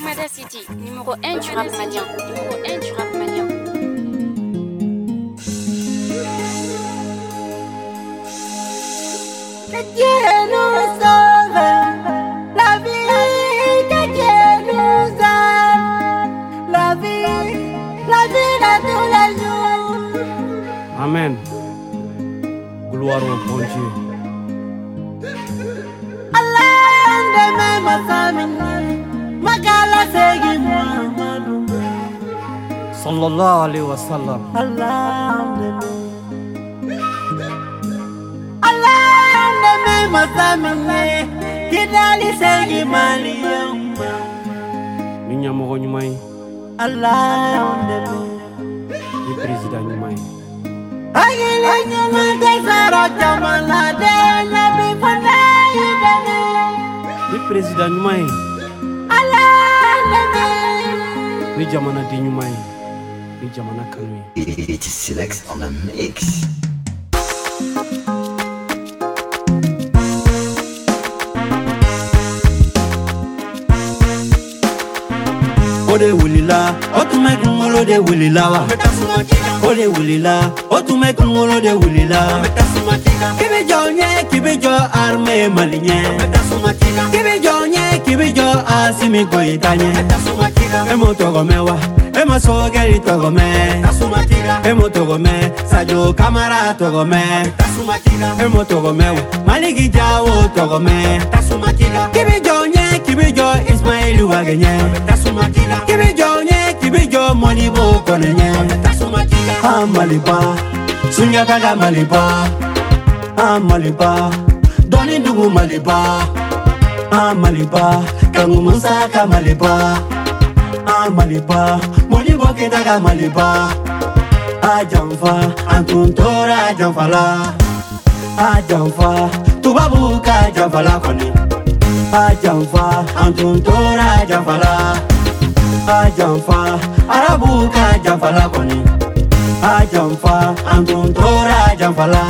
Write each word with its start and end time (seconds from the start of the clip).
Fomada 0.00 0.28
City, 0.28 0.64
numéro 0.78 1.12
1 1.22 1.38
du 1.40 1.50
rap 1.54 1.66
malien. 1.76 2.04
Numéro 2.26 2.54
1 2.64 2.78
du 2.78 2.92
rap 2.92 3.12
malien. 3.12 3.46
Que 9.70 9.80
Dieu 9.94 10.16
nous 10.52 10.76
sauve, 11.00 11.60
la 12.56 12.70
vie, 12.84 13.12
que 13.90 14.02
Dieu 14.16 14.40
nous 14.68 15.04
aide, 15.20 16.30
la 16.70 16.88
vie, 16.94 17.54
la 18.08 18.22
vie 18.32 18.56
de 18.64 18.72
tous 18.88 19.08
les 19.14 19.30
jours. 19.38 20.00
Amen. 20.98 21.32
Gloire 22.90 23.22
au 23.22 23.36
bon 23.46 23.58
Dieu. 23.58 23.88
Allah 26.32 26.70
de 27.34 27.44
même 27.58 28.69
magala 29.40 30.00
segi 30.14 30.54
Muhammadu 30.60 31.56
sallallahu 33.02 33.58
alaihi 33.66 33.86
wasallam 33.92 34.40
Allah 34.52 35.48
Allah 38.68 39.00
yandemi 39.34 39.98
masamine 40.14 41.02
kidali 41.72 42.30
segi 42.40 42.80
mali 42.84 43.34
yamba 43.40 44.12
minyamogo 45.28 45.78
nyumai. 45.80 46.12
Allah 46.80 47.56
yandemi 47.56 48.20
ni 49.28 49.32
president 49.40 49.84
nyumai. 49.88 50.16
Agile 51.14 51.74
nyuma 51.90 52.24
gazara 52.42 53.04
jamala 53.18 53.82
de 54.00 54.16
nabi 54.52 54.88
fana 55.00 55.38
ni 57.32 57.38
president 57.48 57.92
nyumai. 57.96 58.49
Ye 61.58 61.58
ni 61.58 61.64
jamanaden 61.72 62.20
ɲuman 62.24 62.50
ye 62.54 62.60
ni 63.42 63.48
jamana 63.54 63.84
kanu 63.92 64.16
ye 64.36 64.42
It 64.74 64.86
is 64.86 64.92
Silex 64.92 65.48
on 65.50 65.60
the 65.60 65.70
mix. 65.86 66.44
o 75.92 75.98
de 75.98 76.12
wulila 76.12 76.74
o 76.94 77.04
tun 77.04 77.24
bɛ 77.24 77.32
kunkolo 77.42 77.84
de 77.84 77.98
wulila 77.98 78.42
wa. 78.52 78.60
O 79.68 79.74
de 79.74 79.86
wulila 79.94 80.34
o 80.70 80.80
tun 80.82 81.00
bɛ 81.02 81.12
kunkolo 81.18 81.60
de 81.60 81.72
wulila 81.80 82.20
k'i 83.38 83.46
bɛ 83.52 83.58
jɔ 83.68 83.78
ɲɛ 83.98 84.08
k'i 84.30 84.38
bɛ 84.44 84.52
jɔ 84.62 84.72
armée 85.02 85.48
mali 85.54 85.78
ɲɛ 85.78 86.79
ijọ 88.30 88.48
asimigbo 88.76 89.42
itanye 89.42 89.90
emotogomẹwa 90.92 91.76
emosogeri 92.22 92.98
togomẹ 93.06 93.48
emotogomẹ 94.70 95.34
sajo 95.70 96.12
kamara 96.18 96.74
togomẹ 96.78 97.22
emotogomẹwa 98.44 99.22
maligijawo 99.46 100.32
togomẹ 100.56 101.20
kibijọ 102.14 102.56
nye 102.72 102.84
kibijọ 103.06 103.46
ismaili 103.74 104.22
wagenye 104.22 104.72
kibijọ 105.86 106.28
nye 106.48 106.58
kibijọ 106.80 107.22
mɔnibo 107.40 107.84
kɔnɛ 108.06 108.30
amaliba 109.72 110.38
sunjatala 111.14 111.70
maliba 111.80 112.22
amaliba 113.36 114.30
dọni 114.90 115.18
dugu 115.24 115.50
maliba 115.50 115.98
amaliba. 117.10 117.82
maliba. 117.82 118.19
kangu 118.40 118.62
musaka 118.62 119.26
maliba 119.28 120.00
ah 120.88 121.10
maliba 121.12 121.76
molibo 122.08 122.48
kedaga 122.56 122.96
maliba 122.96 123.68
ajanfa 124.64 125.32
ah, 125.68 125.76
antuntora 125.76 126.72
ajanfala 126.72 127.52
ajanfa 128.40 129.08
ah, 129.08 129.28
tubabuka 129.60 130.32
ajanfala 130.48 130.94
kɔni 131.04 131.28
ajanfa 132.16 132.80
ah, 132.80 133.04
antuntora 133.24 134.06
ajanfala 134.24 134.72
ajanfa 136.00 136.58
arabuka 137.12 137.82
ajanfala 137.92 138.44
kɔni 138.54 138.78
ajanfa 139.74 140.34
antuntora 140.72 141.58
ajanfala 141.72 142.22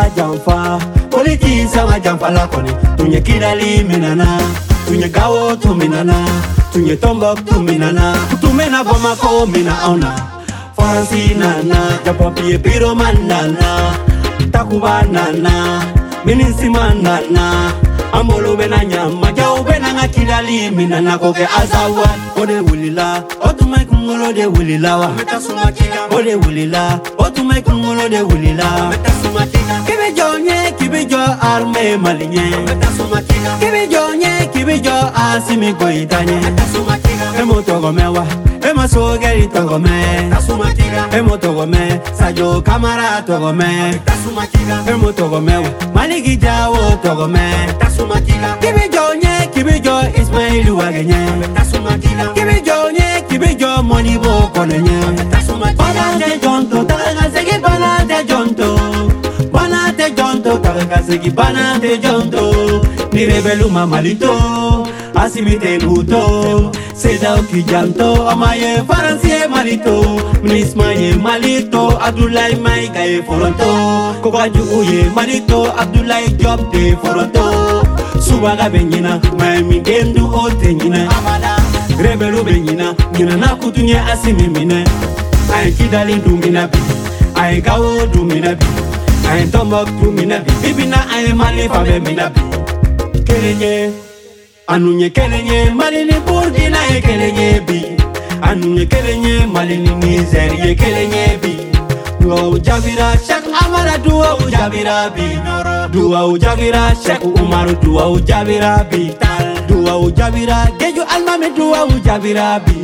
ajanfa 0.00 0.56
politisa 1.12 1.84
ajanfala 1.96 2.42
kɔni 2.52 2.72
tun 2.96 3.12
ye 3.12 3.20
kidali 3.20 3.84
minana 3.84 4.28
tunye 4.88 5.08
gawo 5.08 5.56
tuminana 5.56 6.14
tunye 6.72 6.96
tombok 6.96 7.44
tuminana 7.44 8.14
kutumena 8.30 8.84
bomako 8.84 9.46
nana 11.34 11.98
japo 12.04 12.30
pie 12.30 12.58
piro 12.58 12.94
manana 12.94 13.94
takubanana 14.52 15.82
minisimanana 16.24 17.72
ambolo 18.12 18.56
be 18.56 18.66
na 18.68 18.78
ɲama 18.78 19.32
jaw 19.36 19.62
be 19.62 19.78
na 19.78 19.92
ka 19.94 20.08
kidali 20.08 20.70
mina 20.70 21.00
na 21.00 21.18
ko 21.18 21.32
kɛ 21.32 21.46
azawa. 21.60 22.08
O 22.36 22.46
de 22.46 22.60
wulila 22.60 23.24
o 23.40 23.52
tuma 23.52 23.76
i 23.80 23.84
kungolo 23.84 24.32
de 24.32 24.46
wulila 24.46 24.98
wa. 25.00 25.08
O 26.10 26.22
de 26.22 26.34
wulila 26.36 27.00
o 27.18 27.30
tuma 27.30 27.58
i 27.58 27.62
kungolo 27.62 28.08
de 28.08 28.22
wulila. 28.22 28.90
K'i 29.86 29.96
be 29.96 30.06
jɔn 30.16 30.46
ye 30.46 30.72
k'i 30.78 30.88
be 30.88 31.04
jɔ 31.04 31.20
arme 31.40 31.96
mali 32.02 32.26
ɲɛ 32.26 32.44
k'i 33.60 33.70
be 33.70 33.82
jɔn 33.92 34.20
ye 34.22 34.46
k'i 34.52 34.64
be 34.64 34.74
jɔ 34.80 34.96
asimi 35.14 35.72
goyita 35.72 36.18
ɲɛ 36.24 37.07
emotogome 37.40 38.06
wa 38.06 38.26
emasogeri 38.70 39.46
togome 39.46 39.90
emotogome 41.12 42.00
sajo 42.18 42.62
kamara 42.62 43.22
togome. 43.22 43.94
Emotogome 44.86 45.56
wa 45.56 45.68
maliki 45.94 46.36
jawo 46.36 46.76
togome. 47.02 47.52
Kibijo 48.60 49.14
nye 49.14 49.46
kibijo 49.54 50.00
ismaili 50.22 50.70
wagenye. 50.70 51.26
Kibijo 52.34 52.90
nye 52.92 53.22
kibijo 53.28 53.82
monibo 53.82 54.50
konenye. 54.54 55.00
Banate 55.76 56.38
jonto 56.42 56.84
tagakasegi 56.84 57.58
banate 57.62 58.24
jonto. 58.24 58.80
Banate 59.52 60.10
jonto 60.10 60.58
tagakasegi 60.58 61.30
banate 61.30 61.98
jonto. 61.98 62.54
Nirebeluma 63.12 63.86
malito 63.86 64.86
asibite 65.14 65.78
nguto. 65.82 66.72
Seda 66.98 67.34
ukijanto 67.34 68.28
amaye 68.30 68.82
faransie 68.88 69.46
malito. 69.48 70.04
Mnismaye 70.42 71.14
malito 71.14 71.98
Abdoulaye 72.02 72.56
Maïga 72.56 73.06
e 73.06 73.22
foronto. 73.22 73.64
Kokwaju 74.22 74.62
uye 74.78 75.04
malito 75.14 75.72
Abdulai 75.78 76.28
Job 76.38 76.72
de 76.72 76.96
foronto. 76.96 77.84
Subaga 78.20 78.68
be 78.70 78.84
nyina 78.84 79.20
Maimi 79.38 79.80
dendu 79.80 80.26
ote 80.34 80.74
nyina. 80.74 81.08
Rebelu 82.02 82.44
be 82.44 82.60
nyina 82.60 82.94
Nyina 83.12 83.36
na 83.36 83.48
kutunye 83.56 83.98
asimi 84.00 84.48
mine. 84.48 84.84
Aye 85.54 85.70
kidali 85.72 86.14
dumina 86.14 86.66
bi 86.68 86.78
Aye 87.34 87.60
gawo 87.60 88.06
dumina 88.06 88.54
bi. 88.54 88.66
Aye 89.30 89.46
tombok 89.46 89.88
dumina 90.02 90.38
bi 90.38 90.52
Bibina 90.62 91.10
aye 91.10 91.32
mali 91.34 91.68
fabe 91.68 92.00
mina 92.00 92.30
bi. 92.30 92.40
Kelenye 93.24 93.90
Anunye 94.66 95.10
kelenye 95.10 95.70
Marini 95.74 96.12
Burkina 96.26 96.77
ye 96.98 97.02
kelen 97.02 97.36
ye 97.36 97.60
bi 97.60 97.80
anu 98.42 98.74
ye 98.78 98.86
kelen 98.86 99.22
ye 99.24 99.46
mali 99.46 99.76
ni 99.78 99.90
nizɛri 100.02 100.58
ye 100.66 100.74
kelen 100.74 101.12
ye 101.12 101.38
bi. 101.42 101.52
Duwawu 102.20 102.58
jabira 102.58 103.08
shek 103.26 103.44
amara 103.62 103.98
duwawu 103.98 104.50
jabira 104.50 105.10
bi. 105.14 105.28
Duwawu 105.92 106.38
jabira 106.38 106.82
shek 107.04 107.22
umaru 107.24 107.74
duwawu 107.82 108.20
jabira 108.20 108.84
bi. 108.90 109.12
Duwawu 109.68 110.10
jabira 110.10 110.66
geju 110.78 111.02
alimami 111.14 111.50
duwawu 111.56 112.00
jabira 112.04 112.58
bi. 112.66 112.74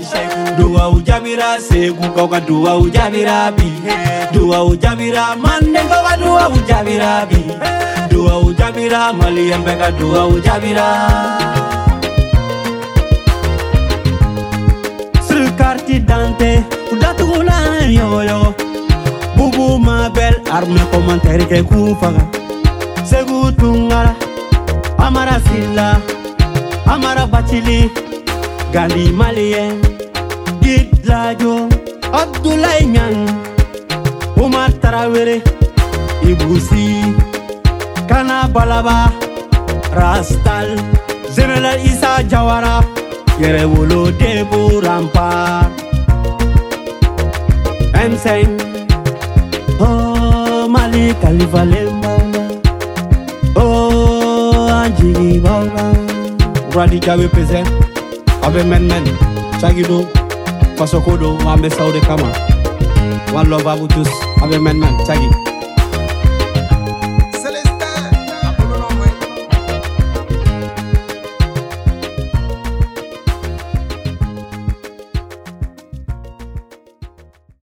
Duwawu 0.59 1.00
jabira 1.03 1.59
segu 1.61 2.09
kawka 2.15 2.41
duwawu 2.41 2.88
jabira 2.91 3.50
bi. 3.56 3.73
Duwawu 4.33 4.77
jabira 4.77 5.35
mandengo 5.37 5.99
ka 6.06 6.17
duwawu 6.17 6.59
jabira 6.69 7.27
bi. 7.27 7.43
Duwawu 8.11 8.55
jabira 8.55 9.12
maliyɛn 9.12 9.62
bɛɛ 9.67 9.79
ka 9.79 9.91
duwawu 9.99 10.41
jabira 10.41 10.87
carte 15.59 15.99
dante 16.05 16.51
U 16.93 16.97
datugu 17.03 17.43
la 17.43 17.59
yoyo 17.99 18.55
Bubu 19.37 19.79
ma 19.79 20.09
bel 20.17 20.35
armna 20.53 20.85
komanteri 20.93 21.47
ke 21.47 21.62
kufaga 21.62 22.23
Segu 23.05 23.51
tungala 23.59 24.15
Amara 24.99 25.41
silla 25.47 25.89
Amara 26.87 27.27
bacili 27.27 27.91
Gali 28.73 29.11
malien 29.12 29.81
Git 30.62 30.91
lajo 31.05 31.69
Abdoulaye 32.12 32.87
Niang 32.87 33.29
Umar 34.37 34.71
Tarawere 34.83 35.43
Ibusi. 36.23 37.15
Kana 38.09 38.49
Balaba 38.49 39.12
Rastal 39.93 40.77
General 41.35 41.77
Isa 41.85 42.23
Jawara. 42.25 43.04
yẹrẹ 43.41 43.65
wolo 43.73 44.01
debu 44.21 44.81
rampa. 44.85 45.29
Ẹnsẹn 48.03 48.47
o 49.81 50.69
mali 50.69 51.13
kalifalen 51.23 51.89
b'aw 52.03 52.21
la 52.35 52.45
o 53.63 53.67
an 54.83 54.93
jigi 54.99 55.41
b'aw 55.45 55.63
la. 55.75 55.85
buradi 56.71 56.99
jaabi 57.07 57.27
pese 57.35 57.61
a 58.43 58.49
bɛ 58.53 58.61
mɛnmɛn 58.71 59.05
cagi 59.61 59.83
do 59.91 59.99
fasoko 60.77 61.13
do 61.21 61.29
wa 61.45 61.53
an 61.55 61.61
bɛ 61.63 61.69
saw 61.77 61.91
de 61.93 62.01
kama. 62.09 62.29
Wa 63.35 63.43
lɔ 63.51 63.57
baabu 63.67 63.87
jus. 63.95 64.09
A 64.43 64.45
bɛ 64.47 64.57
mɛnmɛn 64.65 64.95
cagi. 65.07 65.29